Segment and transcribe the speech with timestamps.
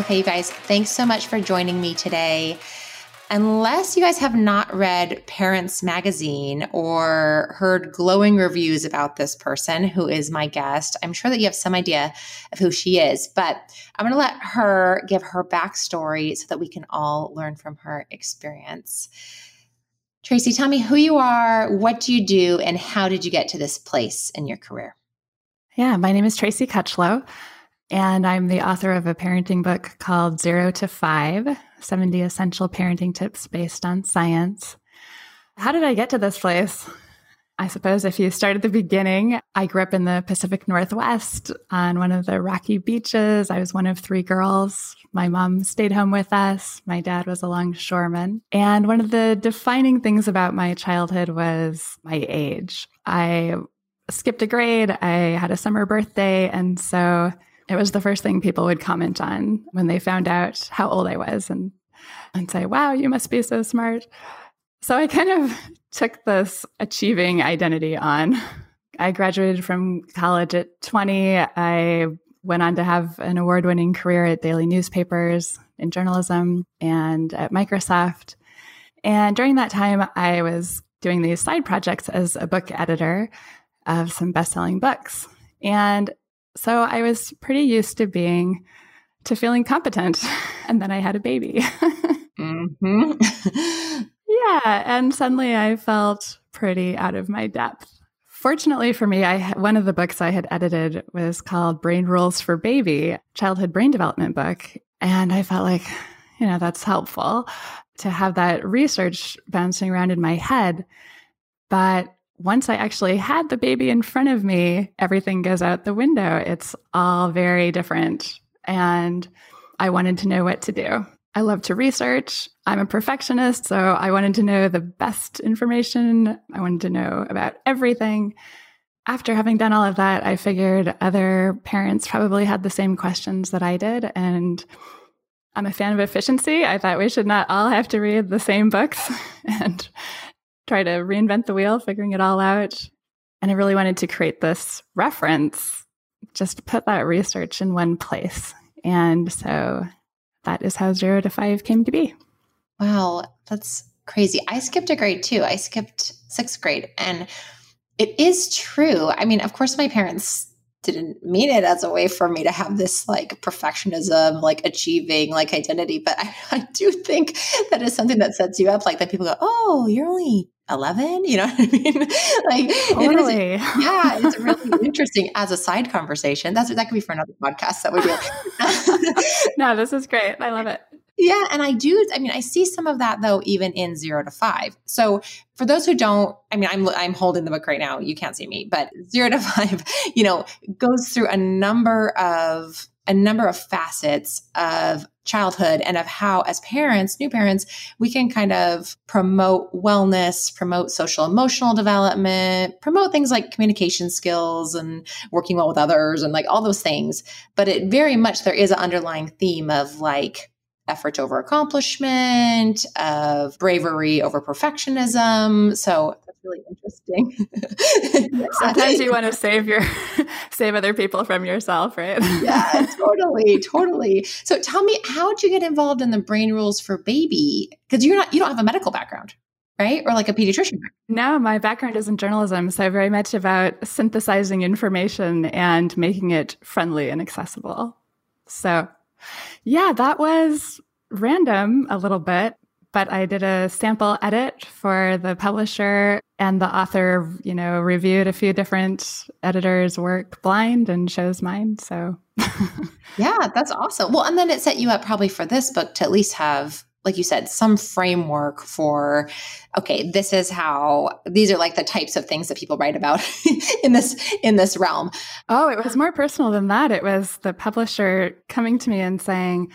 [0.00, 2.58] Okay, you guys, thanks so much for joining me today.
[3.30, 9.84] Unless you guys have not read Parents Magazine or heard glowing reviews about this person
[9.84, 12.14] who is my guest, I'm sure that you have some idea
[12.50, 13.28] of who she is.
[13.28, 13.56] But
[13.96, 17.76] I'm going to let her give her backstory so that we can all learn from
[17.82, 19.10] her experience.
[20.22, 23.48] Tracy, tell me who you are, what do you do, and how did you get
[23.48, 24.96] to this place in your career?
[25.76, 27.22] Yeah, my name is Tracy Cutchlow.
[27.90, 33.12] And I'm the author of a parenting book called Zero to Five 70 Essential Parenting
[33.12, 34.76] Tips Based on Science.
[35.56, 36.88] How did I get to this place?
[37.58, 41.50] I suppose if you start at the beginning, I grew up in the Pacific Northwest
[41.70, 43.50] on one of the rocky beaches.
[43.50, 44.96] I was one of three girls.
[45.12, 46.80] My mom stayed home with us.
[46.86, 48.40] My dad was a longshoreman.
[48.52, 52.88] And one of the defining things about my childhood was my age.
[53.04, 53.56] I
[54.08, 54.90] skipped a grade.
[54.90, 56.48] I had a summer birthday.
[56.48, 57.32] And so
[57.70, 61.06] it was the first thing people would comment on when they found out how old
[61.06, 61.70] I was and
[62.34, 64.08] and say, "Wow, you must be so smart."
[64.82, 65.56] So I kind of
[65.92, 68.36] took this achieving identity on.
[68.98, 71.38] I graduated from college at 20.
[71.38, 72.06] I
[72.42, 78.34] went on to have an award-winning career at daily newspapers in journalism and at Microsoft.
[79.04, 83.30] And during that time, I was doing these side projects as a book editor
[83.86, 85.28] of some best-selling books.
[85.62, 86.10] And
[86.56, 88.64] so I was pretty used to being,
[89.24, 90.22] to feeling competent.
[90.68, 91.54] And then I had a baby.
[92.38, 93.12] mm-hmm.
[94.28, 94.82] yeah.
[94.86, 97.92] And suddenly I felt pretty out of my depth.
[98.28, 102.40] Fortunately for me, I one of the books I had edited was called Brain Rules
[102.40, 104.64] for Baby, childhood brain development book,
[105.00, 105.82] and I felt like,
[106.38, 107.48] you know, that's helpful
[107.98, 110.84] to have that research bouncing around in my head.
[111.68, 115.92] But once I actually had the baby in front of me, everything goes out the
[115.92, 116.38] window.
[116.38, 118.40] It's all very different.
[118.64, 119.28] And
[119.78, 121.06] I wanted to know what to do.
[121.34, 122.48] I love to research.
[122.66, 126.38] I'm a perfectionist, so I wanted to know the best information.
[126.52, 128.34] I wanted to know about everything.
[129.06, 133.50] After having done all of that, I figured other parents probably had the same questions
[133.50, 134.10] that I did.
[134.16, 134.64] And
[135.54, 136.64] I'm a fan of efficiency.
[136.64, 139.12] I thought we should not all have to read the same books.
[139.44, 139.88] and
[140.70, 142.88] try to reinvent the wheel, figuring it all out.
[143.42, 145.84] And I really wanted to create this reference,
[146.32, 148.54] just to put that research in one place.
[148.84, 149.84] And so
[150.44, 152.14] that is how zero to five came to be.
[152.78, 154.38] Wow, that's crazy.
[154.46, 155.42] I skipped a grade too.
[155.42, 156.90] I skipped sixth grade.
[156.96, 157.26] And
[157.98, 159.08] it is true.
[159.08, 160.46] I mean, of course, my parents
[160.84, 165.30] didn't mean it as a way for me to have this like perfectionism, like achieving
[165.30, 165.98] like identity.
[165.98, 167.36] But I, I do think
[167.72, 171.24] that is something that sets you up like that people go, Oh, you're only 11
[171.24, 171.94] you know what i mean?
[172.50, 173.34] Like totally.
[173.34, 176.54] it is, yeah it's really interesting as a side conversation.
[176.54, 180.36] That's that could be for another podcast that would be no this is great.
[180.40, 180.80] I love it.
[181.18, 184.24] Yeah and i do i mean i see some of that though even in zero
[184.24, 184.76] to five.
[184.86, 185.22] So
[185.56, 187.98] for those who don't i mean i'm i'm holding the book right now.
[187.98, 190.44] You can't see me but zero to five you know
[190.78, 196.60] goes through a number of a number of facets of childhood and of how, as
[196.60, 197.66] parents, new parents,
[197.98, 204.76] we can kind of promote wellness, promote social emotional development, promote things like communication skills
[204.76, 207.24] and working well with others and like all those things.
[207.56, 210.49] But it very much, there is an underlying theme of like,
[210.90, 215.76] effort over accomplishment, of bravery over perfectionism.
[215.76, 218.48] So that's really interesting.
[218.52, 219.82] Sometimes you want to save your
[220.50, 222.18] save other people from yourself, right?
[222.42, 224.24] yeah, totally, totally.
[224.44, 227.70] So tell me, how did you get involved in the brain rules for baby?
[227.88, 229.34] Because you're not you don't have a medical background.
[229.78, 230.02] Right?
[230.04, 230.78] Or like a pediatrician?
[231.08, 232.70] No, my background is in journalism.
[232.70, 237.96] So, very much about synthesizing information and making it friendly and accessible.
[238.46, 238.88] So,
[239.64, 240.80] yeah, that was
[241.10, 242.54] random a little bit
[242.92, 248.26] but I did a sample edit for the publisher and the author, you know, reviewed
[248.26, 251.78] a few different editors' work blind and chose mine.
[251.78, 252.16] So
[253.16, 254.12] Yeah, that's awesome.
[254.12, 256.84] Well, and then it set you up probably for this book to at least have
[257.04, 259.28] like you said, some framework for,
[259.78, 263.20] okay, this is how these are like the types of things that people write about
[263.82, 265.10] in this in this realm.
[265.48, 266.90] Oh, it was more personal than that.
[266.90, 269.72] It was the publisher coming to me and saying,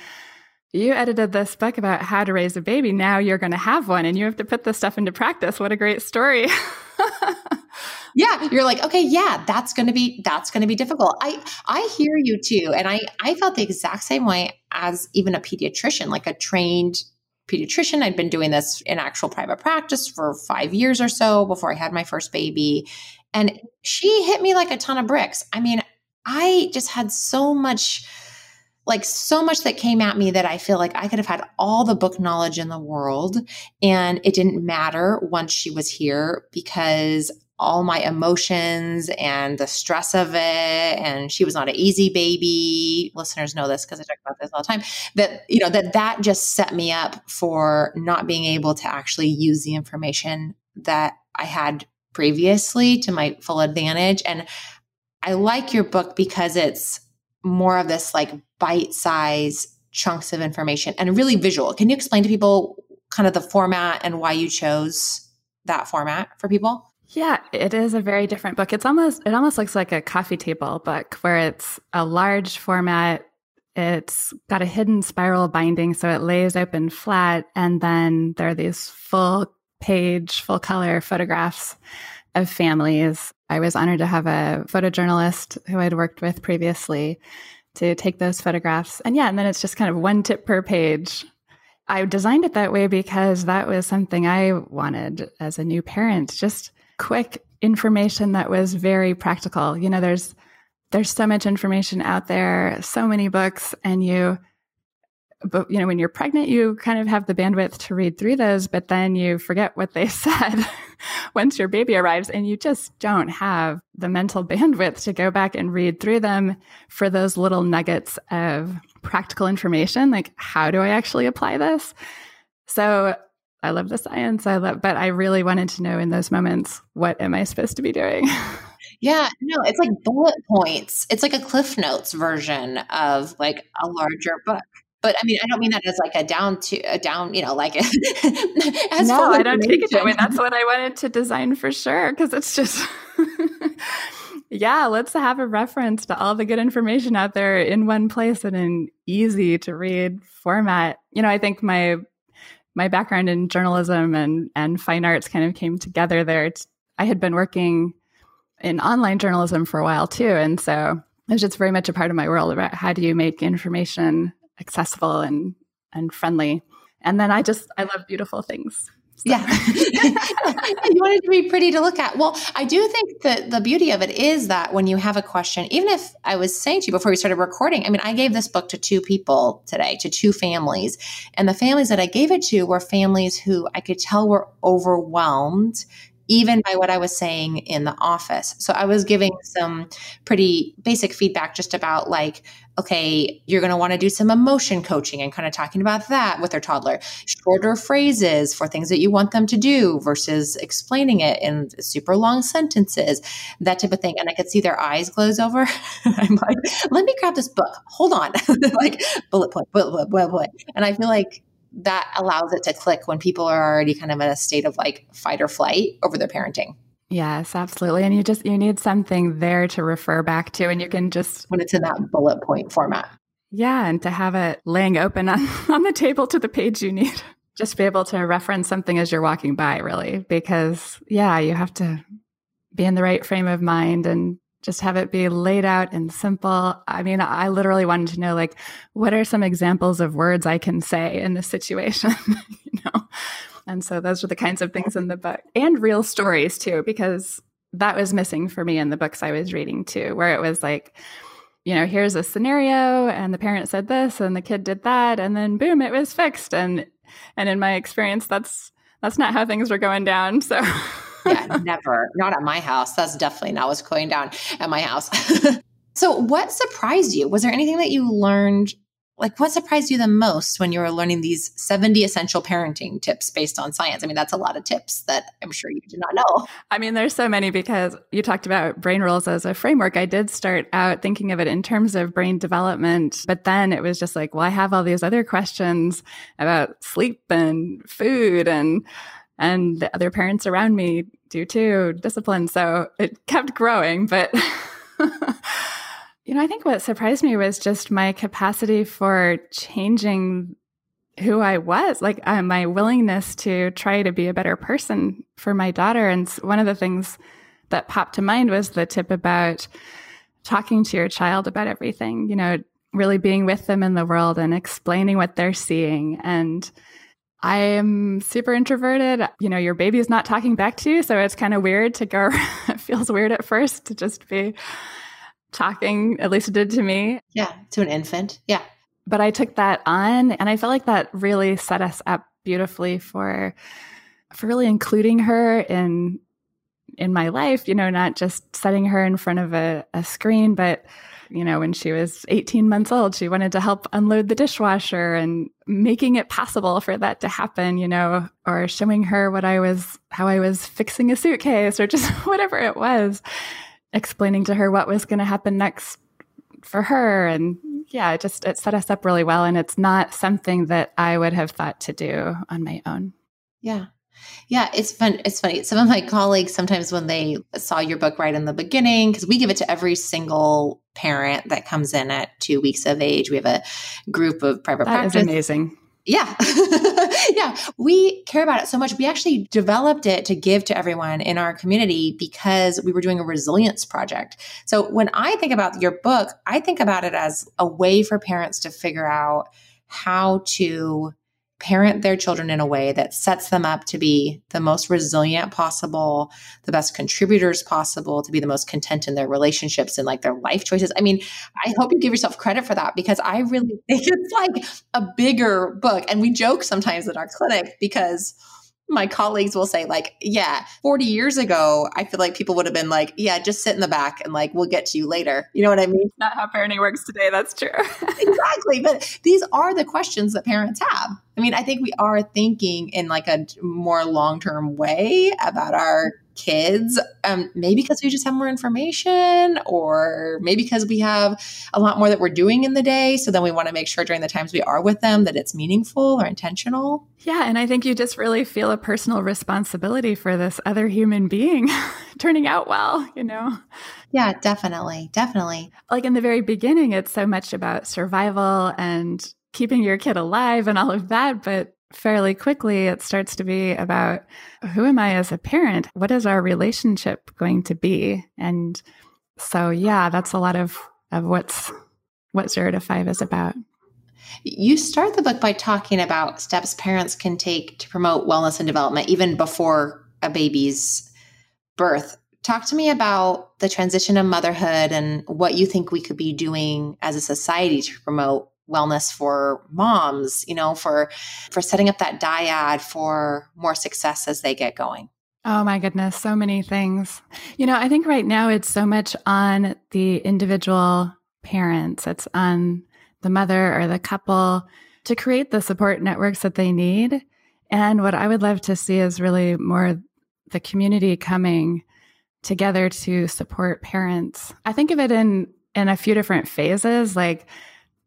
[0.72, 2.92] you edited this book about how to raise a baby.
[2.92, 5.60] Now you're going to have one and you have to put this stuff into practice.
[5.60, 6.48] What a great story.
[8.16, 11.44] yeah you're like okay yeah that's going to be that's going to be difficult i
[11.68, 15.40] i hear you too and i i felt the exact same way as even a
[15.40, 17.04] pediatrician like a trained
[17.48, 18.02] pediatrician.
[18.02, 21.76] I'd been doing this in actual private practice for five years or so before I
[21.76, 22.88] had my first baby.
[23.34, 25.44] And she hit me like a ton of bricks.
[25.54, 25.82] I mean,
[26.26, 28.08] I just had so much,
[28.88, 31.44] like, so much that came at me that I feel like I could have had
[31.60, 33.38] all the book knowledge in the world.
[33.82, 40.14] And it didn't matter once she was here because all my emotions and the stress
[40.14, 40.40] of it.
[40.40, 43.12] And she was not an easy baby.
[43.16, 44.84] Listeners know this because I talk about this all the time.
[45.16, 49.28] That, you know, that that just set me up for not being able to actually
[49.28, 54.22] use the information that I had previously to my full advantage.
[54.26, 54.48] And
[55.24, 57.00] I like your book because it's
[57.44, 61.74] more of this like bite size chunks of information and really visual.
[61.74, 65.30] Can you explain to people kind of the format and why you chose
[65.66, 66.92] that format for people?
[67.10, 68.74] Yeah, it is a very different book.
[68.74, 73.26] It's almost it almost looks like a coffee table book where it's a large format.
[73.76, 78.56] It's got a hidden spiral binding so it lays open flat and then there are
[78.56, 81.76] these full page, full color photographs
[82.34, 83.34] of families.
[83.50, 87.20] I was honored to have a photojournalist who I'd worked with previously
[87.76, 89.02] to take those photographs.
[89.02, 91.26] And yeah, and then it's just kind of one tip per page
[91.88, 96.34] I designed it that way because that was something I wanted as a new parent.
[96.34, 99.78] Just quick information that was very practical.
[99.78, 100.36] You know, there's
[100.92, 104.38] there's so much information out there, so many books, and you
[105.44, 108.36] but you know when you're pregnant you kind of have the bandwidth to read through
[108.36, 110.66] those but then you forget what they said
[111.34, 115.56] once your baby arrives and you just don't have the mental bandwidth to go back
[115.56, 116.56] and read through them
[116.90, 121.94] for those little nuggets of practical information like how do i actually apply this
[122.68, 123.16] so
[123.66, 124.48] I love the science.
[124.48, 127.76] I love, but I really wanted to know in those moments, what am I supposed
[127.78, 128.28] to be doing?
[129.02, 131.06] Yeah, no, it's like bullet points.
[131.10, 134.64] It's like a Cliff Notes version of like a larger book.
[135.02, 137.44] But I mean, I don't mean that as like a down to a down, you
[137.44, 137.76] know, like
[138.92, 140.14] as no, I don't take it that way.
[140.18, 142.88] That's what I wanted to design for sure because it's just.
[144.50, 148.44] yeah, let's have a reference to all the good information out there in one place
[148.44, 150.98] and in an easy to read format.
[151.12, 151.98] You know, I think my
[152.76, 156.46] my background in journalism and and fine arts kind of came together there.
[156.46, 156.68] It's,
[156.98, 157.94] I had been working
[158.62, 161.94] in online journalism for a while too, and so it was just very much a
[161.94, 165.56] part of my world about how do you make information accessible and
[165.94, 166.62] and friendly.
[167.02, 168.92] And then I just I love beautiful things.
[169.24, 169.40] Yeah.
[169.68, 172.18] you want it to be pretty to look at.
[172.18, 175.22] Well, I do think that the beauty of it is that when you have a
[175.22, 178.14] question, even if I was saying to you before we started recording, I mean, I
[178.14, 180.98] gave this book to two people today, to two families.
[181.34, 184.48] And the families that I gave it to were families who I could tell were
[184.64, 185.86] overwhelmed
[186.28, 188.56] even by what I was saying in the office.
[188.58, 189.90] So I was giving some
[190.26, 192.42] pretty basic feedback just about like,
[192.78, 196.08] okay, you're going to want to do some emotion coaching and kind of talking about
[196.10, 197.00] that with their toddler.
[197.26, 202.18] Shorter phrases for things that you want them to do versus explaining it in super
[202.18, 203.22] long sentences,
[203.62, 204.20] that type of thing.
[204.20, 205.66] And I could see their eyes glaze over.
[206.06, 206.58] I'm like,
[206.92, 207.76] let me grab this book.
[207.88, 208.32] Hold on.
[208.74, 209.02] like
[209.32, 210.52] bullet point, bullet point, bullet point.
[210.76, 211.44] And I feel like
[211.78, 214.78] that allows it to click when people are already kind of in a state of
[214.78, 216.76] like fight or flight over their parenting.
[217.10, 218.04] Yes, absolutely.
[218.04, 221.46] And you just you need something there to refer back to and you can just
[221.50, 223.10] when it's in that bullet point format.
[223.52, 226.92] Yeah, and to have it laying open on, on the table to the page you
[226.92, 227.22] need.
[227.58, 231.74] Just be able to reference something as you're walking by, really, because yeah, you have
[231.76, 232.04] to
[232.74, 236.12] be in the right frame of mind and just have it be laid out and
[236.12, 236.76] simple.
[236.88, 238.56] I mean, I literally wanted to know like
[238.94, 243.08] what are some examples of words I can say in this situation, you know?
[243.68, 246.84] And so those are the kinds of things in the book and real stories too,
[246.86, 247.42] because
[247.74, 250.62] that was missing for me in the books I was reading too, where it was
[250.64, 250.96] like,
[251.64, 255.20] you know, here's a scenario and the parent said this and the kid did that
[255.20, 256.54] and then boom, it was fixed.
[256.54, 256.86] And
[257.38, 260.42] and in my experience, that's that's not how things were going down.
[260.42, 260.62] So
[261.26, 262.10] yeah, never.
[262.16, 262.94] Not at my house.
[262.96, 265.10] That's definitely not what's going down at my house.
[265.96, 267.28] so, what surprised you?
[267.28, 268.74] Was there anything that you learned
[269.18, 273.30] like what surprised you the most when you were learning these 70 essential parenting tips
[273.30, 274.04] based on science?
[274.04, 276.48] I mean, that's a lot of tips that I'm sure you did not know.
[276.70, 279.96] I mean, there's so many because you talked about brain rules as a framework.
[279.96, 283.82] I did start out thinking of it in terms of brain development, but then it
[283.82, 286.04] was just like, well, I have all these other questions
[286.38, 288.86] about sleep and food and
[289.38, 292.48] and the other parents around me do too, discipline.
[292.48, 294.34] So it kept growing, but
[296.26, 300.56] You know, I think what surprised me was just my capacity for changing
[301.20, 305.54] who I was, like uh, my willingness to try to be a better person for
[305.54, 306.10] my daughter.
[306.10, 307.18] And one of the things
[307.70, 309.68] that popped to mind was the tip about
[310.44, 312.58] talking to your child about everything, you know,
[312.92, 316.20] really being with them in the world and explaining what they're seeing.
[316.24, 316.70] And
[317.42, 319.28] I am super introverted.
[319.40, 321.04] You know, your baby is not talking back to you.
[321.04, 322.30] So it's kind of weird to go,
[322.68, 324.56] it feels weird at first to just be
[325.56, 327.20] talking, at least it did to me.
[327.34, 328.40] Yeah, to an infant.
[328.48, 328.62] Yeah.
[329.08, 333.00] But I took that on and I felt like that really set us up beautifully
[333.00, 333.56] for
[334.34, 336.20] for really including her in
[336.98, 340.56] in my life, you know, not just setting her in front of a, a screen,
[340.56, 340.86] but
[341.30, 345.16] you know, when she was 18 months old, she wanted to help unload the dishwasher
[345.16, 349.60] and making it possible for that to happen, you know, or showing her what I
[349.60, 353.24] was, how I was fixing a suitcase or just whatever it was
[353.96, 355.98] explaining to her what was going to happen next
[356.62, 357.58] for her and
[357.90, 361.18] yeah it just it set us up really well and it's not something that i
[361.18, 363.14] would have thought to do on my own.
[363.62, 363.86] Yeah.
[364.48, 365.64] Yeah it's fun it's funny.
[365.64, 369.28] Some of my colleagues sometimes when they saw your book right in the beginning because
[369.28, 373.30] we give it to every single parent that comes in at two weeks of age.
[373.30, 373.64] We have a
[374.12, 376.36] group of private that practice is amazing yeah.
[377.32, 377.58] yeah.
[377.78, 378.94] We care about it so much.
[378.98, 383.20] We actually developed it to give to everyone in our community because we were doing
[383.20, 384.38] a resilience project.
[384.66, 388.20] So when I think about your book, I think about it as a way for
[388.20, 389.50] parents to figure out
[389.88, 391.14] how to
[391.66, 395.52] parent their children in a way that sets them up to be the most resilient
[395.52, 396.32] possible,
[396.66, 400.36] the best contributors possible, to be the most content in their relationships and like their
[400.36, 400.92] life choices.
[400.96, 401.22] I mean,
[401.66, 405.08] I hope you give yourself credit for that because I really think it's like a
[405.18, 406.06] bigger book.
[406.08, 408.36] And we joke sometimes at our clinic because
[408.90, 412.74] my colleagues will say like yeah 40 years ago i feel like people would have
[412.74, 415.50] been like yeah just sit in the back and like we'll get to you later.
[415.54, 416.12] You know what i mean?
[416.18, 417.70] Not how parenting works today that's true.
[418.20, 421.12] Exactly but these are the questions that parents have.
[421.38, 426.14] I mean i think we are thinking in like a more long-term way about our
[426.36, 431.42] kids um, maybe because we just have more information or maybe because we have
[431.74, 433.18] a lot more that we're doing in the day.
[433.18, 435.36] So then we want to make sure during the times we are with them that
[435.36, 437.08] it's meaningful or intentional.
[437.20, 441.28] Yeah and i think you just really feel a personal responsibility for this other human
[441.28, 441.68] being
[442.20, 443.58] turning out well you know?
[444.12, 445.72] Yeah definitely definitely.
[445.90, 450.68] Like in the very beginning it's so much about survival and keeping your kid alive
[450.68, 454.24] and all of that but fairly quickly, it starts to be about
[454.74, 455.88] who am I as a parent?
[455.94, 458.26] What is our relationship going to be?
[458.38, 458.82] And
[459.38, 460.78] so, yeah, that's a lot of,
[461.12, 461.72] of what's
[462.32, 463.56] what zero to five is about.
[464.44, 468.68] You start the book by talking about steps parents can take to promote wellness and
[468.68, 471.10] development even before a baby's
[471.78, 472.18] birth.
[472.44, 476.34] Talk to me about the transition of motherhood and what you think we could be
[476.34, 481.10] doing as a society to promote wellness for moms you know for
[481.52, 485.10] for setting up that dyad for more success as they get going.
[485.44, 487.22] Oh my goodness so many things.
[487.58, 492.08] You know i think right now it's so much on the individual parents.
[492.08, 492.84] It's on
[493.22, 494.68] the mother or the couple
[495.06, 497.24] to create the support networks that they need.
[497.70, 500.02] And what i would love to see is really more
[500.52, 501.84] the community coming
[502.46, 504.54] together to support parents.
[504.66, 507.16] I think of it in in a few different phases.
[507.16, 507.48] Like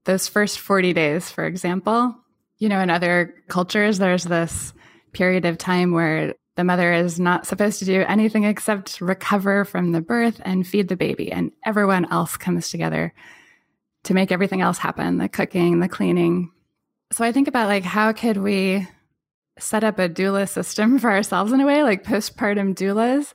[0.09, 2.17] those first 40 days, for example,
[2.57, 4.73] you know, in other cultures, there's this
[5.13, 9.93] period of time where the mother is not supposed to do anything except recover from
[9.93, 13.13] the birth and feed the baby, and everyone else comes together
[14.05, 16.53] to make everything else happen the cooking, the cleaning.
[17.13, 18.89] So I think about like, how could we
[19.59, 23.35] set up a doula system for ourselves in a way, like postpartum doulas,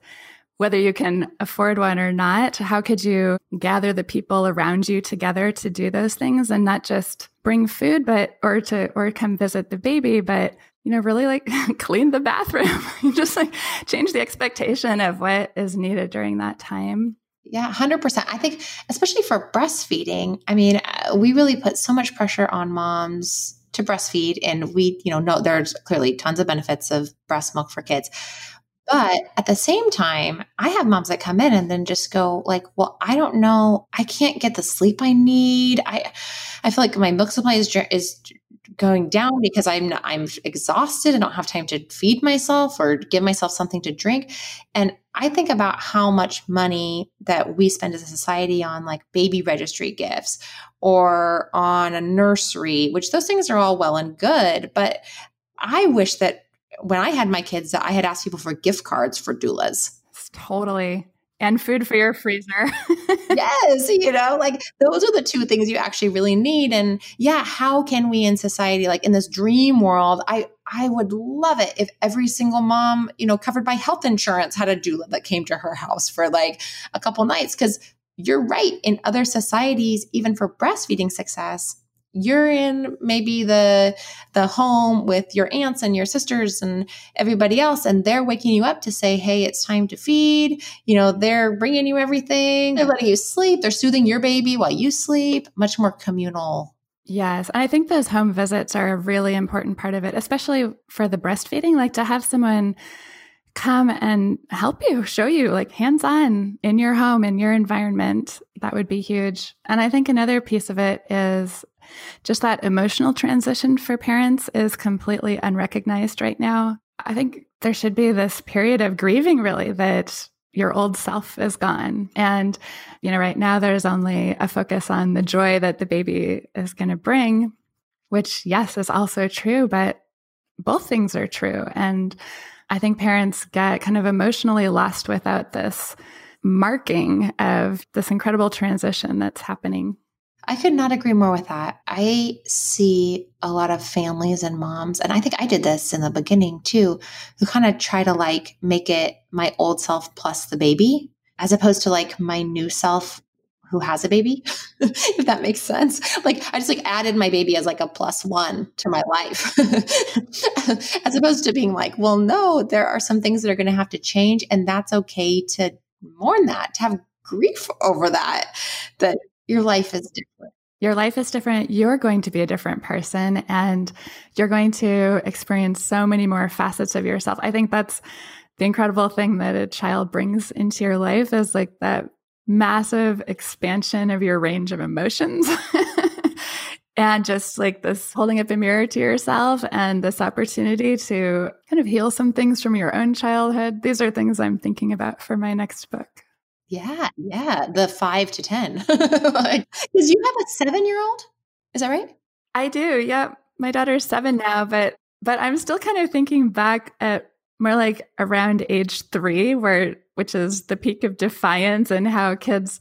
[0.58, 5.02] whether you can afford one or not, how could you gather the people around you
[5.02, 9.38] together to do those things and not just bring food, but, or to, or come
[9.38, 12.82] visit the baby, but, you know, really like clean the bathroom,
[13.16, 13.54] just like
[13.86, 17.18] change the expectation of what is needed during that time.
[17.46, 18.26] Yeah, 100%.
[18.32, 22.70] I think, especially for breastfeeding, I mean, uh, we really put so much pressure on
[22.72, 27.54] moms to breastfeed and we you know know there's clearly tons of benefits of breast
[27.54, 28.10] milk for kids
[28.92, 32.44] But at the same time, I have moms that come in and then just go
[32.46, 33.88] like, "Well, I don't know.
[33.94, 35.82] I can't get the sleep I need.
[35.86, 36.12] I
[36.64, 38.22] I feel like my milk supply is is
[38.78, 41.16] going down because I'm I'm exhausted.
[41.16, 44.32] I don't have time to feed myself or give myself something to drink."
[44.76, 49.02] And I think about how much money that we spend as a society on like
[49.14, 50.40] baby registry gifts
[50.82, 55.00] or on a nursery, which those things are all well and good, but
[55.60, 56.43] I wish that
[56.82, 60.00] when I had my kids that I had asked people for gift cards for doulas.
[60.32, 61.08] Totally.
[61.40, 62.72] And food for your freezer.
[63.30, 66.72] yes, you know, like those are the two things you actually really need.
[66.72, 71.12] And yeah, how can we in society, like in this dream world, I I would
[71.12, 75.10] love it if every single mom, you know, covered by health insurance had a doula
[75.10, 76.62] that came to her house for like
[76.94, 77.56] a couple nights.
[77.56, 77.80] Cause
[78.16, 78.80] you're right.
[78.84, 81.83] In other societies, even for breastfeeding success,
[82.14, 83.96] you're in maybe the
[84.34, 88.64] the home with your aunts and your sisters and everybody else and they're waking you
[88.64, 90.64] up to say hey it's time to feed.
[90.86, 92.76] You know they're bringing you everything.
[92.76, 93.62] They're letting you sleep.
[93.62, 95.48] They're soothing your baby while you sleep.
[95.56, 96.76] Much more communal.
[97.06, 97.50] Yes.
[97.54, 101.08] And I think those home visits are a really important part of it, especially for
[101.08, 102.76] the breastfeeding, like to have someone
[103.56, 108.42] come and help you, show you like hands on in your home, in your environment.
[108.62, 109.56] That would be huge.
[109.66, 111.64] And I think another piece of it is
[112.24, 116.78] just that emotional transition for parents is completely unrecognized right now.
[117.06, 121.56] I think there should be this period of grieving, really, that your old self is
[121.56, 122.10] gone.
[122.16, 122.58] And,
[123.02, 126.74] you know, right now there's only a focus on the joy that the baby is
[126.74, 127.54] going to bring,
[128.10, 130.00] which, yes, is also true, but
[130.60, 131.66] both things are true.
[131.74, 132.16] And
[132.74, 135.96] I think parents get kind of emotionally lost without this
[136.42, 139.96] marking of this incredible transition that's happening.
[140.48, 141.82] I could not agree more with that.
[141.86, 146.02] I see a lot of families and moms, and I think I did this in
[146.02, 147.00] the beginning too,
[147.40, 151.52] who kind of try to like make it my old self plus the baby, as
[151.52, 153.22] opposed to like my new self
[153.74, 154.44] who has a baby,
[154.80, 156.00] if that makes sense.
[156.24, 159.58] Like I just like added my baby as like a plus one to my life,
[161.06, 163.74] as opposed to being like, well, no, there are some things that are going to
[163.74, 165.72] have to change, and that's okay to
[166.04, 168.56] mourn that, to have grief over that,
[169.00, 170.54] that your life is different.
[170.80, 171.72] Your life is different.
[171.72, 173.92] You're going to be a different person and
[174.36, 177.40] you're going to experience so many more facets of yourself.
[177.42, 178.02] I think that's
[178.58, 182.10] the incredible thing that a child brings into your life is like that
[182.48, 185.48] massive expansion of your range of emotions.
[186.98, 191.80] and just like this holding up a mirror to yourself and this opportunity to kind
[191.80, 193.82] of heal some things from your own childhood.
[193.82, 196.08] These are things I'm thinking about for my next book.
[196.68, 198.86] Yeah, yeah, the five to 10.
[198.88, 201.22] Because you have a seven year old?
[201.74, 202.10] Is that right?
[202.56, 203.00] I do.
[203.00, 203.34] Yeah.
[203.60, 208.10] My daughter's seven now, but but I'm still kind of thinking back at more like
[208.20, 212.80] around age three, where which is the peak of defiance and how kids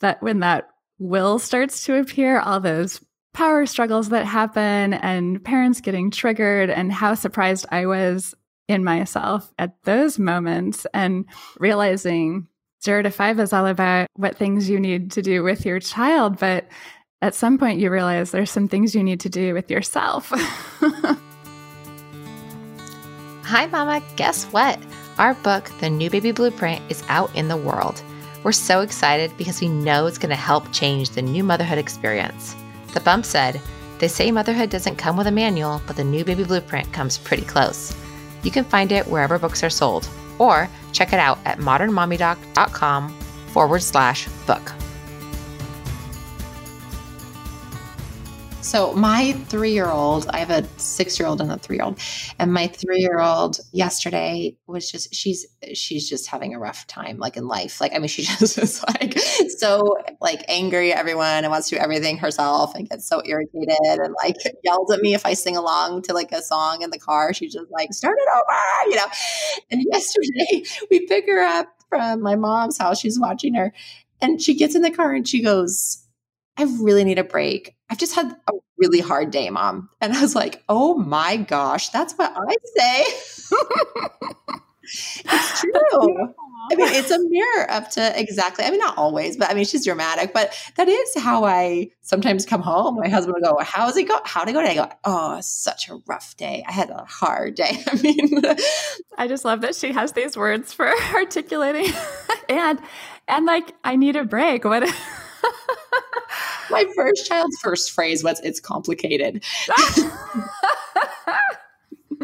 [0.00, 3.00] that when that will starts to appear, all those
[3.32, 8.34] power struggles that happen and parents getting triggered and how surprised I was
[8.68, 11.24] in myself at those moments and
[11.58, 12.46] realizing
[12.84, 16.38] zero to five is all about what things you need to do with your child.
[16.38, 16.66] But
[17.20, 20.28] at some point, you realize there's some things you need to do with yourself.
[23.44, 24.02] Hi, Mama.
[24.16, 24.78] Guess what?
[25.18, 28.02] Our book, The New Baby Blueprint, is out in the world.
[28.42, 32.56] We're so excited because we know it's going to help change the new motherhood experience.
[32.94, 33.60] The Bump said,
[33.98, 37.44] They say motherhood doesn't come with a manual, but the New Baby Blueprint comes pretty
[37.44, 37.94] close.
[38.42, 43.10] You can find it wherever books are sold or check it out at modernmommydoc.com
[43.48, 44.72] forward slash book.
[48.72, 51.98] So my three-year-old, I have a six-year-old and a three-year-old,
[52.38, 57.46] and my three-year-old yesterday was just she's she's just having a rough time, like in
[57.46, 57.82] life.
[57.82, 59.18] Like I mean, she just is like
[59.58, 63.76] so like angry at everyone and wants to do everything herself and gets so irritated
[63.82, 66.98] and like yells at me if I sing along to like a song in the
[66.98, 67.34] car.
[67.34, 69.06] She's just like start it over, you know.
[69.70, 73.00] And yesterday we pick her up from my mom's house.
[73.00, 73.74] She's watching her,
[74.22, 76.02] and she gets in the car and she goes
[76.56, 77.74] I really need a break.
[77.90, 79.88] I've just had a really hard day, mom.
[80.00, 83.04] And I was like, oh my gosh, that's what I say.
[84.84, 86.34] it's true.
[86.70, 89.64] I mean, it's a mirror up to exactly, I mean, not always, but I mean,
[89.64, 92.96] she's dramatic, but that is how I sometimes come home.
[92.96, 94.20] My husband will go, How's it go?
[94.24, 94.78] How'd it go today?
[94.78, 96.64] I go, Oh, such a rough day.
[96.66, 97.82] I had a hard day.
[97.88, 98.42] I mean,
[99.18, 101.92] I just love that she has these words for articulating
[102.48, 102.78] and,
[103.26, 104.64] and like, I need a break.
[104.64, 104.88] What?
[106.72, 109.44] My first child's first phrase was, It's complicated.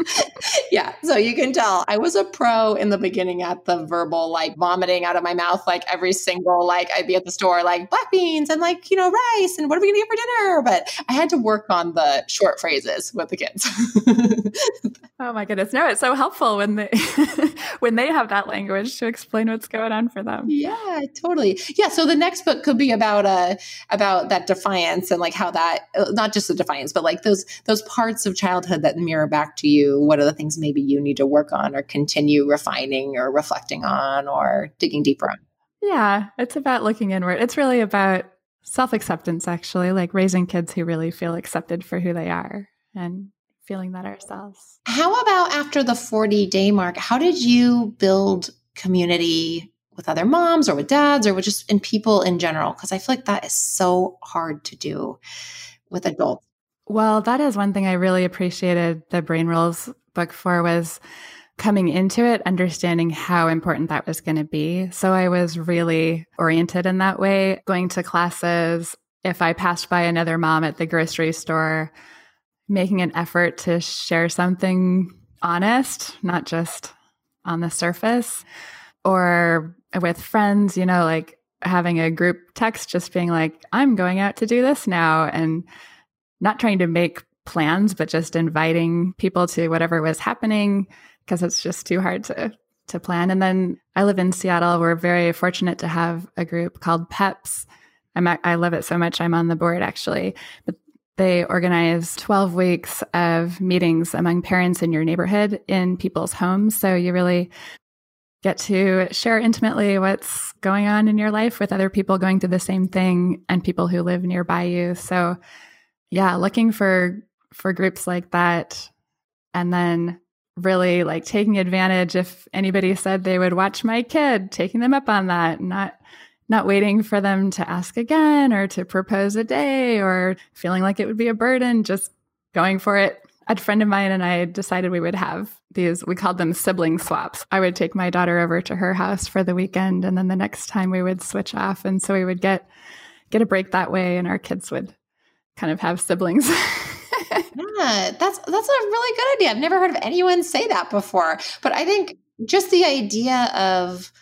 [0.71, 0.95] yeah.
[1.03, 4.57] So you can tell I was a pro in the beginning at the verbal, like
[4.57, 7.91] vomiting out of my mouth, like every single, like I'd be at the store, like
[7.91, 10.17] black beans and like, you know, rice and what are we going to get for
[10.17, 10.63] dinner?
[10.63, 13.69] But I had to work on the short phrases with the kids.
[15.21, 15.73] oh my goodness.
[15.73, 16.91] No, it's so helpful when they,
[17.81, 20.45] when they have that language to explain what's going on for them.
[20.49, 21.61] Yeah, totally.
[21.77, 21.89] Yeah.
[21.89, 23.57] So the next book could be about, uh,
[23.91, 27.45] about that defiance and like how that, uh, not just the defiance, but like those,
[27.65, 29.88] those parts of childhood that mirror back to you.
[29.97, 33.85] What are the things maybe you need to work on or continue refining or reflecting
[33.85, 35.39] on or digging deeper on?
[35.83, 37.41] Yeah, it's about looking inward.
[37.41, 38.25] It's really about
[38.63, 43.29] self acceptance, actually, like raising kids who really feel accepted for who they are and
[43.63, 44.81] feeling that ourselves.
[44.87, 46.97] How about after the 40 day mark?
[46.97, 51.79] How did you build community with other moms or with dads or with just in
[51.79, 52.73] people in general?
[52.73, 55.19] Because I feel like that is so hard to do
[55.91, 56.47] with adults.
[56.89, 61.01] Well, that is one thing I really appreciated the Brain Rules book for was
[61.59, 64.91] coming into it, understanding how important that was going to be.
[64.91, 68.97] So I was really oriented in that way, going to classes.
[69.23, 71.93] If I passed by another mom at the grocery store,
[72.69, 75.11] making an effort to share something
[75.43, 76.95] honest, not just
[77.45, 78.45] on the surface,
[79.05, 84.21] or with friends, you know, like having a group text, just being like, I'm going
[84.21, 85.25] out to do this now.
[85.25, 85.65] And
[86.41, 90.87] not trying to make plans, but just inviting people to whatever was happening
[91.25, 92.53] because it's just too hard to
[92.89, 93.31] to plan.
[93.31, 94.81] And then I live in Seattle.
[94.81, 97.67] We're very fortunate to have a group called PEPS.
[98.17, 99.21] I'm, I love it so much.
[99.21, 100.75] I'm on the board actually, but
[101.19, 106.77] they organize 12 weeks of meetings among parents in your neighborhood in people's homes.
[106.77, 107.51] So you really
[108.43, 112.51] get to share intimately what's going on in your life with other people going through
[112.51, 114.95] the same thing and people who live nearby you.
[114.95, 115.37] So
[116.11, 118.91] yeah, looking for for groups like that
[119.55, 120.21] and then
[120.57, 125.09] really like taking advantage if anybody said they would watch my kid, taking them up
[125.09, 125.99] on that, not
[126.49, 130.99] not waiting for them to ask again or to propose a day or feeling like
[130.99, 132.11] it would be a burden, just
[132.55, 133.23] going for it.
[133.49, 136.99] A friend of mine and I decided we would have these, we called them sibling
[136.99, 137.45] swaps.
[137.51, 140.37] I would take my daughter over to her house for the weekend and then the
[140.37, 141.85] next time we would switch off.
[141.85, 142.69] And so we would get
[143.31, 144.95] get a break that way and our kids would
[145.59, 146.49] kind of have siblings.
[147.79, 149.51] yeah, that's that's a really good idea.
[149.51, 151.39] I've never heard of anyone say that before.
[151.63, 154.13] But I think just the idea of,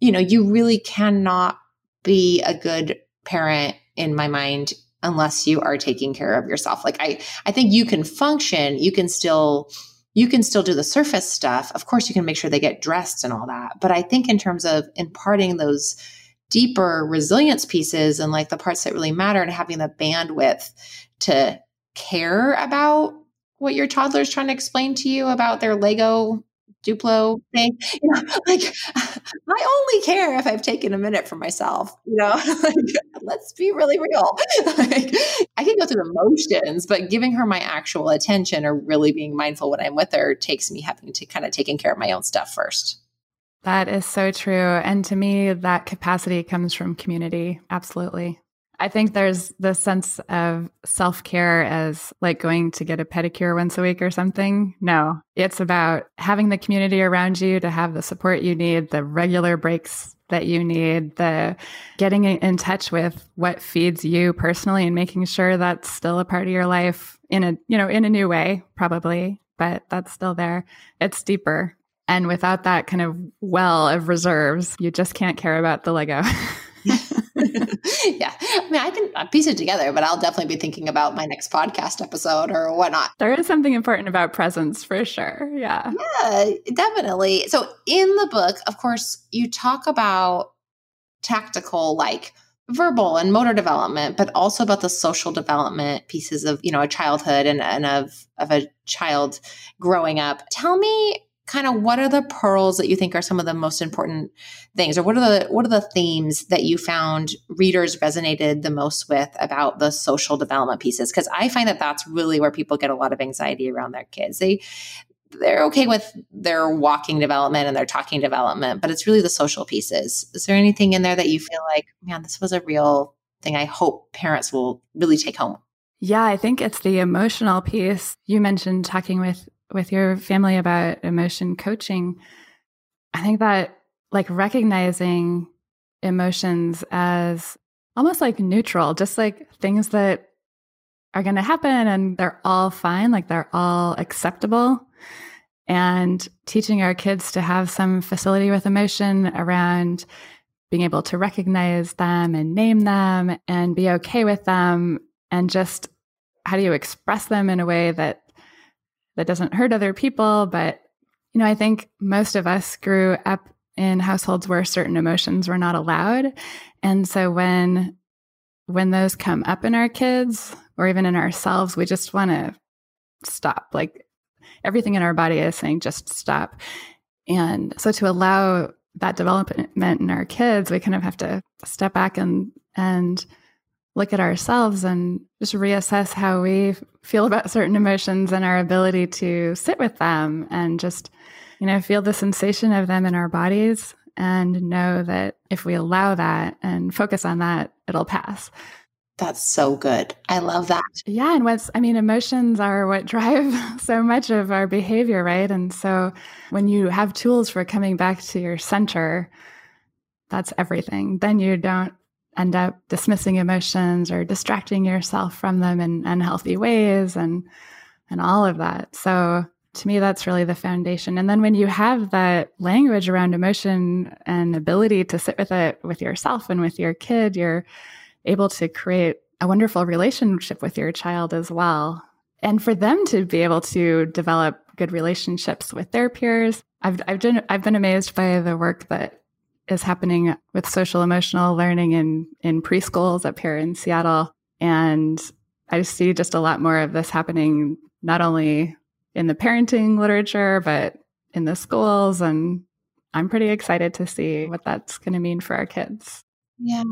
[0.00, 1.58] you know, you really cannot
[2.02, 6.84] be a good parent in my mind unless you are taking care of yourself.
[6.84, 9.70] Like I I think you can function, you can still
[10.14, 11.72] you can still do the surface stuff.
[11.74, 13.80] Of course, you can make sure they get dressed and all that.
[13.80, 15.96] But I think in terms of imparting those
[16.50, 20.70] deeper resilience pieces and like the parts that really matter and having the bandwidth
[21.20, 21.58] to
[21.94, 23.14] care about
[23.58, 26.44] what your toddler is trying to explain to you about their Lego
[26.84, 27.78] Duplo thing.
[28.02, 28.74] You know, like
[29.48, 31.96] I only care if I've taken a minute for myself.
[32.04, 32.30] You know,
[32.62, 32.74] like,
[33.22, 34.36] let's be really real.
[34.76, 35.14] like,
[35.56, 39.36] I can go through the motions, but giving her my actual attention or really being
[39.36, 42.12] mindful when I'm with her takes me having to kind of taking care of my
[42.12, 43.00] own stuff first.
[43.64, 44.54] That is so true.
[44.54, 47.60] And to me, that capacity comes from community.
[47.70, 48.38] Absolutely.
[48.78, 53.54] I think there's the sense of self care as like going to get a pedicure
[53.54, 54.74] once a week or something.
[54.80, 59.04] No, it's about having the community around you to have the support you need, the
[59.04, 61.56] regular breaks that you need, the
[61.98, 66.46] getting in touch with what feeds you personally and making sure that's still a part
[66.46, 70.34] of your life in a, you know, in a new way, probably, but that's still
[70.34, 70.64] there.
[71.00, 71.76] It's deeper.
[72.06, 76.22] And without that kind of well of reserves, you just can't care about the Lego.
[77.34, 78.32] yeah.
[78.40, 81.50] I mean, I can piece it together, but I'll definitely be thinking about my next
[81.50, 83.10] podcast episode or whatnot.
[83.18, 85.50] There is something important about presence for sure.
[85.54, 85.92] Yeah.
[86.22, 87.48] Yeah, definitely.
[87.48, 90.52] So in the book, of course, you talk about
[91.22, 92.34] tactical, like
[92.70, 96.88] verbal and motor development, but also about the social development pieces of, you know, a
[96.88, 99.40] childhood and, and of, of a child
[99.80, 100.42] growing up.
[100.50, 103.54] Tell me kind of what are the pearls that you think are some of the
[103.54, 104.30] most important
[104.76, 104.96] things?
[104.96, 109.08] Or what are the what are the themes that you found readers resonated the most
[109.08, 111.10] with about the social development pieces?
[111.10, 114.06] Because i find that that's really where people get a lot of anxiety around their
[114.10, 114.38] kids.
[114.38, 114.62] They
[115.40, 119.64] they're okay with their walking development and their talking development but it's really the social
[119.64, 120.30] pieces.
[120.32, 123.56] Is there anything in there that you feel like man this was a real thing
[123.56, 125.58] i hope parents will really take home?
[126.00, 128.16] Yeah, I think it's the emotional piece.
[128.26, 132.16] You mentioned talking with with your family about emotion coaching,
[133.12, 133.78] I think that
[134.12, 135.48] like recognizing
[136.02, 137.58] emotions as
[137.96, 140.28] almost like neutral, just like things that
[141.14, 144.80] are going to happen and they're all fine, like they're all acceptable.
[145.66, 150.04] and teaching our kids to have some facility with emotion around
[150.70, 154.98] being able to recognize them and name them and be okay with them
[155.30, 155.88] and just
[156.44, 158.23] how do you express them in a way that
[159.16, 160.80] that doesn't hurt other people but
[161.32, 165.58] you know i think most of us grew up in households where certain emotions were
[165.58, 166.32] not allowed.
[166.82, 167.96] And so when
[168.66, 172.54] when those come up in our kids or even in ourselves we just want to
[173.24, 173.68] stop.
[173.72, 174.06] Like
[174.64, 176.60] everything in our body is saying just stop.
[177.28, 181.92] And so to allow that development in our kids we kind of have to step
[181.92, 183.24] back and and
[183.94, 189.06] look at ourselves and just reassess how we feel about certain emotions and our ability
[189.06, 191.10] to sit with them and just,
[191.60, 195.74] you know, feel the sensation of them in our bodies and know that if we
[195.74, 198.50] allow that and focus on that, it'll pass.
[199.16, 200.14] That's so good.
[200.28, 200.82] I love that.
[201.06, 201.36] Yeah.
[201.36, 205.50] And what's, I mean, emotions are what drive so much of our behavior, right?
[205.50, 206.12] And so
[206.50, 209.30] when you have tools for coming back to your center,
[210.30, 211.18] that's everything.
[211.18, 211.94] Then you don't
[212.36, 217.44] end up dismissing emotions or distracting yourself from them in unhealthy ways and
[218.10, 218.94] and all of that.
[218.94, 219.44] So
[219.74, 221.18] to me that's really the foundation.
[221.18, 225.80] And then when you have that language around emotion and ability to sit with it
[225.82, 227.64] with yourself and with your kid, you're
[228.24, 232.02] able to create a wonderful relationship with your child as well.
[232.42, 236.62] And for them to be able to develop good relationships with their peers.
[236.82, 239.22] I've I've done I've been amazed by the work that
[239.68, 245.20] is happening with social emotional learning in in preschools up here in Seattle and
[245.68, 248.76] I see just a lot more of this happening not only
[249.14, 250.96] in the parenting literature but
[251.32, 252.62] in the schools and
[253.14, 256.24] I'm pretty excited to see what that's going to mean for our kids.
[256.58, 256.82] Yeah,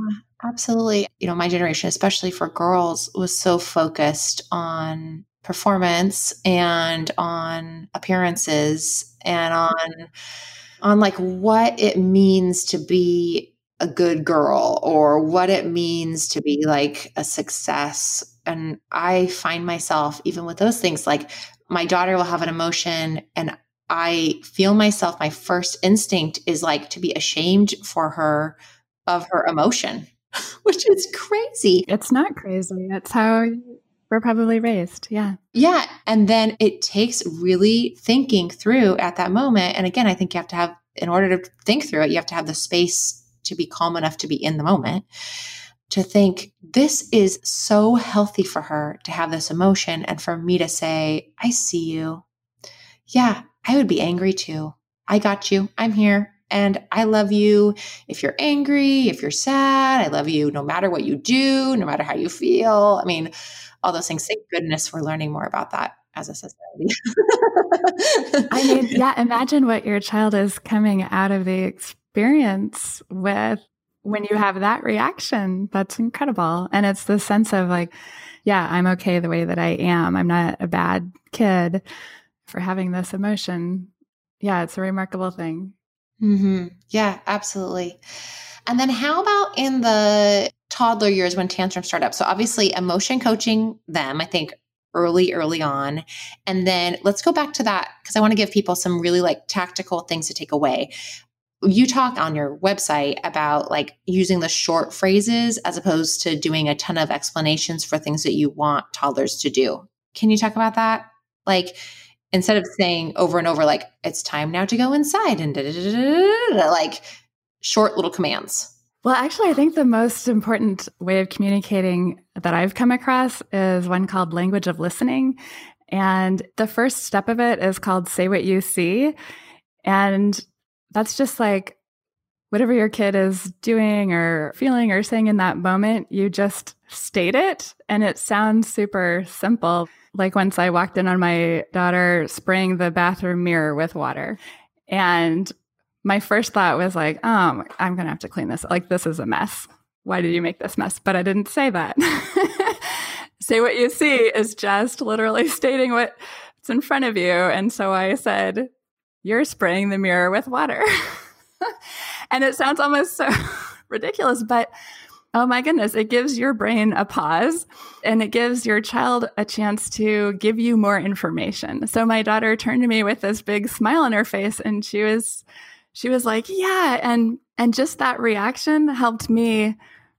[0.42, 1.08] absolutely.
[1.18, 9.16] You know, my generation, especially for girls, was so focused on performance and on appearances
[9.24, 10.08] and on
[10.82, 16.42] on like what it means to be a good girl or what it means to
[16.42, 18.24] be like a success.
[18.46, 21.30] And I find myself, even with those things, like
[21.68, 23.56] my daughter will have an emotion and
[23.88, 28.56] I feel myself, my first instinct is like to be ashamed for her
[29.06, 30.06] of her emotion,
[30.62, 31.84] which is crazy.
[31.88, 32.86] It's not crazy.
[32.88, 33.46] That's how
[34.12, 35.08] we're probably raised.
[35.10, 35.36] Yeah.
[35.54, 35.86] Yeah.
[36.06, 39.78] And then it takes really thinking through at that moment.
[39.78, 42.16] And again, I think you have to have, in order to think through it, you
[42.16, 45.06] have to have the space to be calm enough to be in the moment
[45.88, 50.58] to think this is so healthy for her to have this emotion and for me
[50.58, 52.22] to say, I see you.
[53.06, 54.74] Yeah, I would be angry too.
[55.08, 55.70] I got you.
[55.78, 56.34] I'm here.
[56.50, 57.74] And I love you
[58.08, 60.06] if you're angry, if you're sad.
[60.06, 63.00] I love you no matter what you do, no matter how you feel.
[63.02, 63.30] I mean,
[63.82, 64.26] all those things.
[64.26, 66.86] Thank goodness we're learning more about that as a society.
[68.52, 73.60] I mean, yeah, imagine what your child is coming out of the experience with
[74.02, 75.68] when you have that reaction.
[75.72, 76.68] That's incredible.
[76.72, 77.92] And it's the sense of like,
[78.44, 80.16] yeah, I'm okay the way that I am.
[80.16, 81.82] I'm not a bad kid
[82.46, 83.88] for having this emotion.
[84.40, 85.72] Yeah, it's a remarkable thing.
[86.20, 86.68] Mm-hmm.
[86.88, 87.98] Yeah, absolutely.
[88.66, 90.50] And then how about in the
[90.82, 92.12] toddler years when tantrums start up?
[92.12, 94.52] So obviously emotion coaching them, I think
[94.94, 96.04] early, early on.
[96.44, 99.20] And then let's go back to that because I want to give people some really
[99.20, 100.92] like tactical things to take away.
[101.62, 106.68] You talk on your website about like using the short phrases as opposed to doing
[106.68, 109.88] a ton of explanations for things that you want toddlers to do.
[110.14, 111.06] Can you talk about that?
[111.46, 111.76] Like,
[112.32, 115.56] instead of saying over and over, like, it's time now to go inside and
[116.56, 117.02] like
[117.60, 118.71] short little commands.
[119.04, 123.88] Well, actually, I think the most important way of communicating that I've come across is
[123.88, 125.38] one called language of listening.
[125.88, 129.14] And the first step of it is called say what you see.
[129.84, 130.40] And
[130.92, 131.76] that's just like
[132.50, 137.34] whatever your kid is doing or feeling or saying in that moment, you just state
[137.34, 137.74] it.
[137.88, 139.88] And it sounds super simple.
[140.14, 144.38] Like once I walked in on my daughter spraying the bathroom mirror with water.
[144.86, 145.50] And
[146.04, 148.64] my first thought was like, oh, I'm to have to clean this.
[148.68, 149.68] Like, this is a mess.
[150.04, 150.98] Why did you make this mess?
[150.98, 151.96] But I didn't say that.
[153.40, 156.14] say what you see is just literally stating what's
[156.68, 157.30] in front of you.
[157.30, 158.68] And so I said,
[159.22, 160.82] you're spraying the mirror with water.
[162.30, 163.28] and it sounds almost so
[163.88, 164.70] ridiculous, but
[165.34, 167.66] oh my goodness, it gives your brain a pause
[168.04, 171.86] and it gives your child a chance to give you more information.
[171.86, 175.02] So my daughter turned to me with this big smile on her face and she
[175.02, 175.44] was
[175.92, 179.76] she was like, "Yeah." And and just that reaction helped me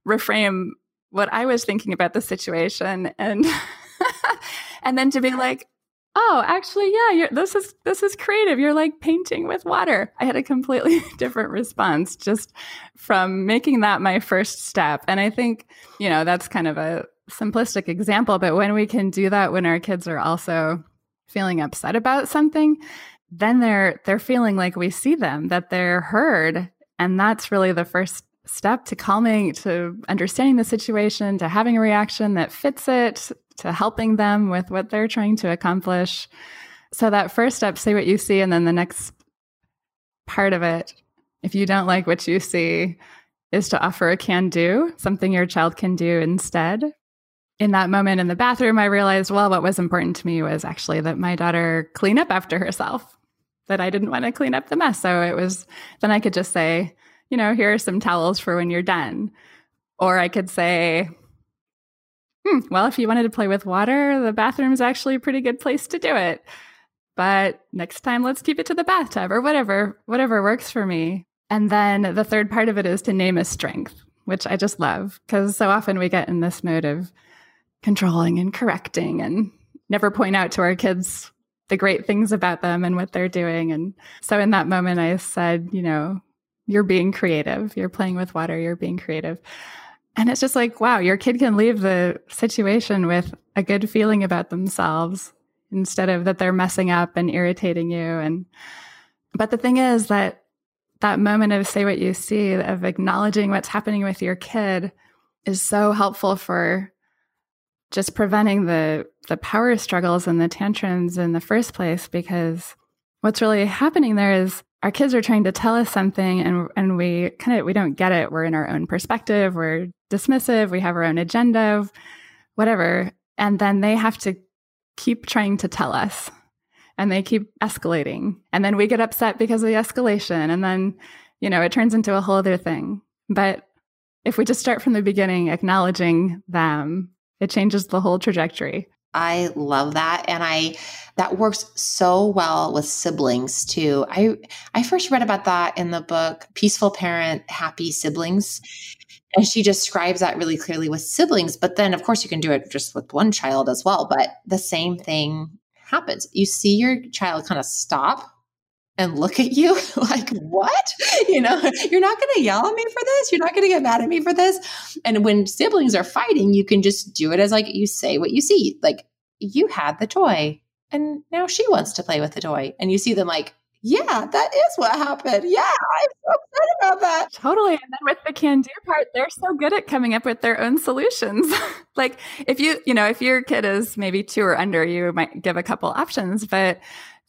[0.08, 0.70] reframe
[1.10, 3.46] what I was thinking about the situation and
[4.84, 5.68] and then to be like,
[6.16, 8.60] oh, actually, yeah, this is this is creative.
[8.60, 10.14] You're like painting with water.
[10.20, 12.54] I had a completely different response just
[12.98, 15.04] from making that my first step.
[15.08, 15.68] And I think,
[16.00, 19.66] you know, that's kind of a simplistic example, but when we can do that when
[19.66, 20.84] our kids are also
[21.28, 22.78] feeling upset about something,
[23.40, 26.70] then they're they're feeling like we see them, that they're heard,
[27.00, 31.82] and that's really the first step to calming, to understanding the situation, to having a
[31.82, 36.28] reaction that fits it, to helping them with what they're trying to accomplish.
[36.94, 39.14] So, that first step, say what you see, and then the next
[40.28, 40.94] part of it,
[41.42, 42.98] if you don't like what you see,
[43.52, 46.84] is to offer a can do, something your child can do instead.
[47.60, 50.66] In that moment in the bathroom, I realized, well, what was important to me was
[50.66, 53.18] actually that my daughter clean up after herself,
[53.68, 55.02] that I didn't want to clean up the mess.
[55.02, 55.66] So it was,
[56.02, 56.96] then I could just say,
[57.30, 59.32] you know, here are some towels for when you're done.
[60.00, 61.10] Or I could say,
[62.46, 65.42] hmm, well, if you wanted to play with water, the bathroom is actually a pretty
[65.42, 66.44] good place to do it.
[67.16, 71.26] But next time, let's keep it to the bathtub or whatever, whatever works for me.
[71.50, 73.94] And then the third part of it is to name a strength,
[74.26, 77.12] which I just love because so often we get in this mode of
[77.84, 79.52] controlling and correcting and
[79.90, 81.32] never point out to our kids
[81.74, 83.72] the great things about them and what they're doing.
[83.72, 86.22] And so in that moment, I said, you know,
[86.68, 89.40] you're being creative, you're playing with water, you're being creative.
[90.16, 94.24] And it's just like, wow, your kid can leave the situation with a good feeling
[94.24, 95.34] about themselves
[95.72, 98.20] instead of that they're messing up and irritating you.
[98.20, 98.46] And,
[99.34, 100.44] but the thing is that
[101.00, 104.92] that moment of say what you see, of acknowledging what's happening with your kid
[105.44, 106.93] is so helpful for
[107.94, 112.10] just preventing the, the power struggles and the tantrums in the first place.
[112.10, 112.76] Because
[113.22, 116.98] what's really happening there is our kids are trying to tell us something and and
[116.98, 118.32] we kind of we don't get it.
[118.32, 119.56] We're in our own perspective.
[119.56, 120.72] We're dismissive.
[120.72, 121.88] We have our own agenda
[122.56, 123.12] whatever.
[123.38, 124.36] And then they have to
[124.98, 126.30] keep trying to tell us.
[126.98, 128.36] And they keep escalating.
[128.52, 130.50] And then we get upset because of the escalation.
[130.50, 130.96] And then
[131.40, 133.02] you know it turns into a whole other thing.
[133.30, 133.68] But
[134.26, 137.13] if we just start from the beginning acknowledging them
[137.44, 140.26] it changes the whole trajectory I love that.
[140.28, 140.76] And I,
[141.18, 144.06] that works so well with siblings too.
[144.10, 144.38] I,
[144.74, 148.62] I first read about that in the book, Peaceful Parent, Happy Siblings.
[149.36, 151.58] And she describes that really clearly with siblings.
[151.58, 154.08] But then, of course, you can do it just with one child as well.
[154.10, 156.28] But the same thing happens.
[156.34, 158.30] You see your child kind of stop
[158.98, 160.94] and look at you like, what?
[161.28, 163.32] You know, you're not going to yell at me for this.
[163.32, 164.98] You're not going to get mad at me for this.
[165.04, 168.32] And when siblings are fighting, you can just do it as like you say what
[168.32, 168.80] you see.
[168.82, 169.06] Like,
[169.40, 172.74] you had the toy and now she wants to play with the toy.
[172.80, 173.54] And you see them like,
[173.86, 175.44] yeah, that is what happened.
[175.46, 177.34] Yeah, I'm so upset about that.
[177.34, 177.74] Totally.
[177.74, 180.62] And then with the can do part, they're so good at coming up with their
[180.62, 181.54] own solutions.
[181.98, 185.42] like if you, you know, if your kid is maybe two or under, you might
[185.42, 186.80] give a couple options, but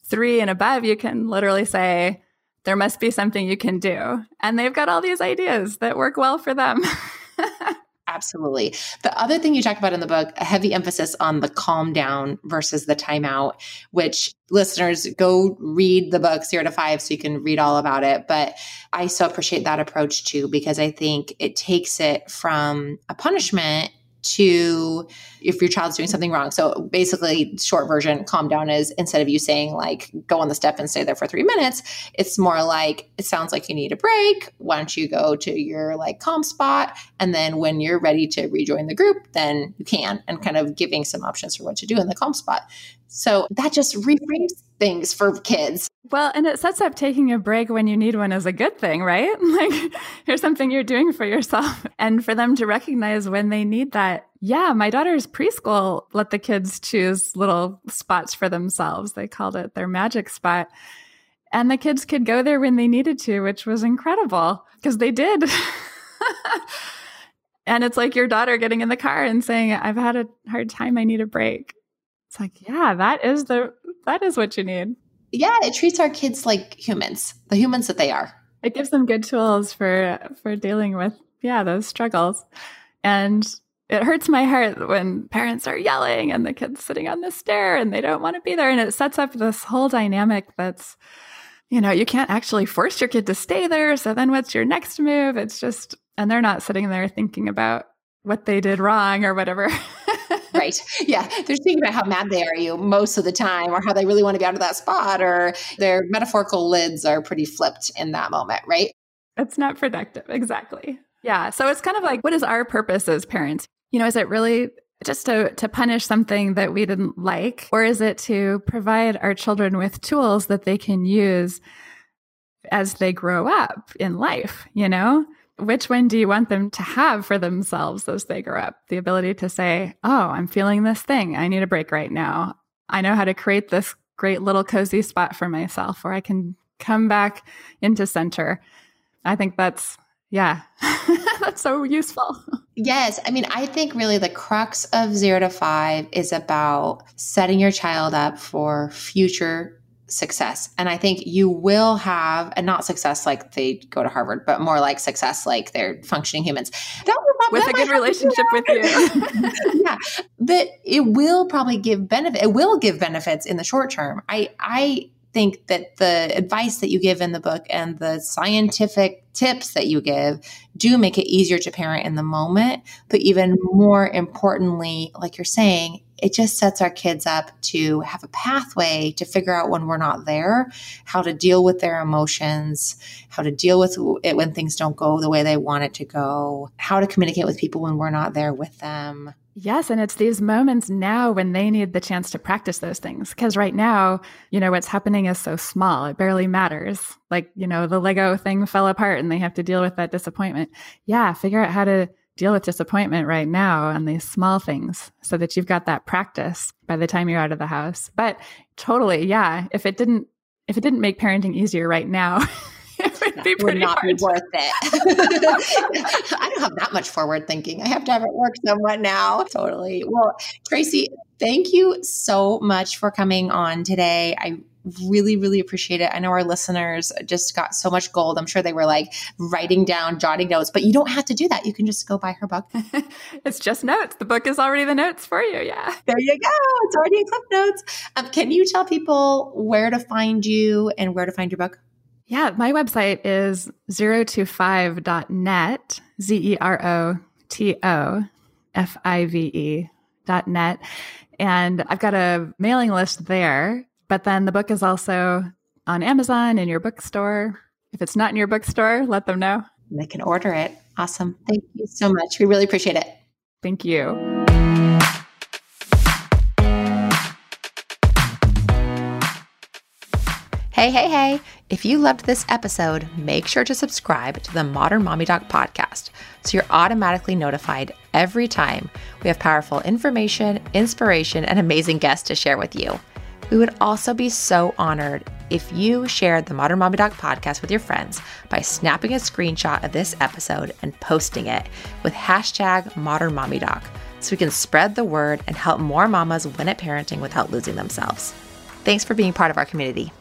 [0.05, 2.21] three and above, you can literally say,
[2.63, 4.23] there must be something you can do.
[4.41, 6.81] And they've got all these ideas that work well for them.
[8.07, 8.73] Absolutely.
[9.03, 11.91] The other thing you talk about in the book, a heavy emphasis on the calm
[11.91, 13.53] down versus the timeout,
[13.91, 18.03] which listeners go read the book zero to five so you can read all about
[18.03, 18.27] it.
[18.27, 18.55] But
[18.93, 23.91] I so appreciate that approach too, because I think it takes it from a punishment
[24.21, 25.07] to
[25.47, 26.51] if your child's doing something wrong.
[26.51, 30.55] So basically, short version, calm down is instead of you saying like go on the
[30.55, 33.91] step and stay there for three minutes, it's more like it sounds like you need
[33.91, 34.53] a break.
[34.57, 36.97] Why don't you go to your like calm spot?
[37.19, 40.75] And then when you're ready to rejoin the group, then you can, and kind of
[40.75, 42.63] giving some options for what to do in the calm spot.
[43.07, 45.89] So that just reframes things for kids.
[46.11, 48.77] Well, and it sets up taking a break when you need one as a good
[48.77, 49.35] thing, right?
[49.55, 49.93] Like,
[50.25, 51.85] here's something you're doing for yourself.
[51.97, 54.27] And for them to recognize when they need that.
[54.47, 59.13] Yeah, my daughter's preschool let the kids choose little spots for themselves.
[59.13, 60.69] They called it their magic spot.
[61.51, 65.09] And the kids could go there when they needed to, which was incredible because they
[65.09, 65.45] did.
[67.65, 70.69] and it's like your daughter getting in the car and saying, I've had a hard
[70.69, 70.99] time.
[70.99, 71.73] I need a break.
[72.27, 73.73] It's like, yeah, that is the
[74.05, 74.95] that is what you need.
[75.31, 78.31] Yeah, it treats our kids like humans, the humans that they are.
[78.61, 82.45] It gives them good tools for for dealing with yeah, those struggles.
[83.03, 83.43] And
[83.89, 87.75] it hurts my heart when parents are yelling and the kids sitting on the stair
[87.75, 90.97] and they don't want to be there and it sets up this whole dynamic that's
[91.69, 93.97] you know, you can't actually force your kid to stay there.
[93.97, 95.37] So then what's your next move?
[95.37, 97.85] It's just, and they're not sitting there thinking about
[98.23, 99.69] what they did wrong or whatever.
[100.53, 100.79] right.
[101.01, 101.27] Yeah.
[101.27, 104.05] They're thinking about how mad they are you most of the time or how they
[104.05, 107.91] really want to be out of that spot or their metaphorical lids are pretty flipped
[107.97, 108.91] in that moment, right?
[109.37, 110.23] It's not productive.
[110.29, 110.99] Exactly.
[111.23, 111.49] Yeah.
[111.49, 113.67] So it's kind of like, what is our purpose as parents?
[113.91, 114.69] You know, is it really
[115.03, 117.69] just to, to punish something that we didn't like?
[117.71, 121.61] Or is it to provide our children with tools that they can use
[122.71, 124.65] as they grow up in life?
[124.73, 125.25] You know,
[125.57, 128.77] which one do you want them to have for themselves as they grow up?
[128.89, 131.35] The ability to say, Oh, I'm feeling this thing.
[131.35, 132.55] I need a break right now.
[132.89, 136.55] I know how to create this great little cozy spot for myself where I can
[136.79, 137.47] come back
[137.81, 138.61] into center.
[139.23, 139.97] I think that's,
[140.29, 140.61] yeah,
[141.39, 142.37] that's so useful.
[142.75, 143.19] Yes.
[143.25, 147.71] I mean, I think really the crux of zero to five is about setting your
[147.71, 150.69] child up for future success.
[150.77, 154.61] And I think you will have, and not success like they go to Harvard, but
[154.61, 156.69] more like success like they're functioning humans.
[157.05, 159.81] That, will probably, with that a good relationship with you.
[159.83, 159.97] yeah.
[160.39, 162.43] That it will probably give benefit.
[162.43, 164.21] It will give benefits in the short term.
[164.29, 169.21] I, I think that the advice that you give in the book and the scientific
[169.33, 170.39] tips that you give
[170.77, 172.83] do make it easier to parent in the moment.
[173.09, 178.23] But even more importantly, like you're saying, it just sets our kids up to have
[178.23, 180.71] a pathway to figure out when we're not there,
[181.03, 182.97] how to deal with their emotions,
[183.29, 186.05] how to deal with it when things don't go the way they want it to
[186.05, 189.33] go, how to communicate with people when we're not there with them.
[189.57, 189.89] Yes.
[189.89, 193.29] And it's these moments now when they need the chance to practice those things.
[193.29, 194.19] Because right now,
[194.51, 196.99] you know, what's happening is so small, it barely matters.
[197.31, 200.11] Like, you know, the Lego thing fell apart and they have to deal with that
[200.11, 200.71] disappointment.
[201.05, 201.31] Yeah.
[201.31, 205.55] Figure out how to deal with disappointment right now on these small things so that
[205.55, 208.11] you've got that practice by the time you're out of the house.
[208.15, 208.37] But
[208.75, 209.67] totally, yeah.
[209.71, 210.27] If it didn't,
[210.67, 212.39] if it didn't make parenting easier right now,
[212.99, 214.17] it would be would not hard.
[214.17, 214.73] be worth it.
[216.39, 217.81] I don't have that much forward thinking.
[217.81, 219.43] I have to have it work somewhat now.
[219.43, 220.03] Totally.
[220.05, 220.35] Well,
[220.67, 221.07] Tracy,
[221.39, 224.35] thank you so much for coming on today.
[224.37, 224.59] I
[225.03, 226.09] really, really appreciate it.
[226.13, 228.37] I know our listeners just got so much gold.
[228.37, 231.47] I'm sure they were like writing down, jotting notes, but you don't have to do
[231.47, 231.65] that.
[231.65, 232.69] You can just go buy her book.
[233.45, 234.15] it's just notes.
[234.17, 235.59] The book is already the notes for you.
[235.59, 235.95] Yeah.
[236.05, 236.49] There you go.
[236.83, 237.83] It's already in Cliff Notes.
[238.15, 241.79] Um, can you tell people where to find you and where to find your book?
[242.27, 247.19] Yeah, my website is zerotofive.net, Z E R O
[247.49, 248.23] T O
[248.73, 249.89] F I V E
[250.25, 250.79] dot net.
[251.39, 255.43] And I've got a mailing list there, but then the book is also
[255.87, 257.59] on Amazon in your bookstore.
[257.93, 259.63] If it's not in your bookstore, let them know.
[259.91, 260.71] They can order it.
[260.97, 261.37] Awesome.
[261.47, 262.39] Thank you so much.
[262.39, 263.07] We really appreciate it.
[263.61, 264.35] Thank you.
[270.71, 271.41] Hey, hey, hey.
[271.69, 276.09] If you loved this episode, make sure to subscribe to the Modern Mommy Doc podcast
[276.43, 278.89] so you're automatically notified every time
[279.23, 282.99] we have powerful information, inspiration, and amazing guests to share with you.
[283.49, 287.69] We would also be so honored if you shared the Modern Mommy Doc podcast with
[287.69, 291.67] your friends by snapping a screenshot of this episode and posting it
[292.03, 293.83] with hashtag Modern Mommy Doc
[294.19, 297.75] so we can spread the word and help more mamas win at parenting without losing
[297.75, 298.31] themselves.
[298.83, 300.11] Thanks for being part of our community.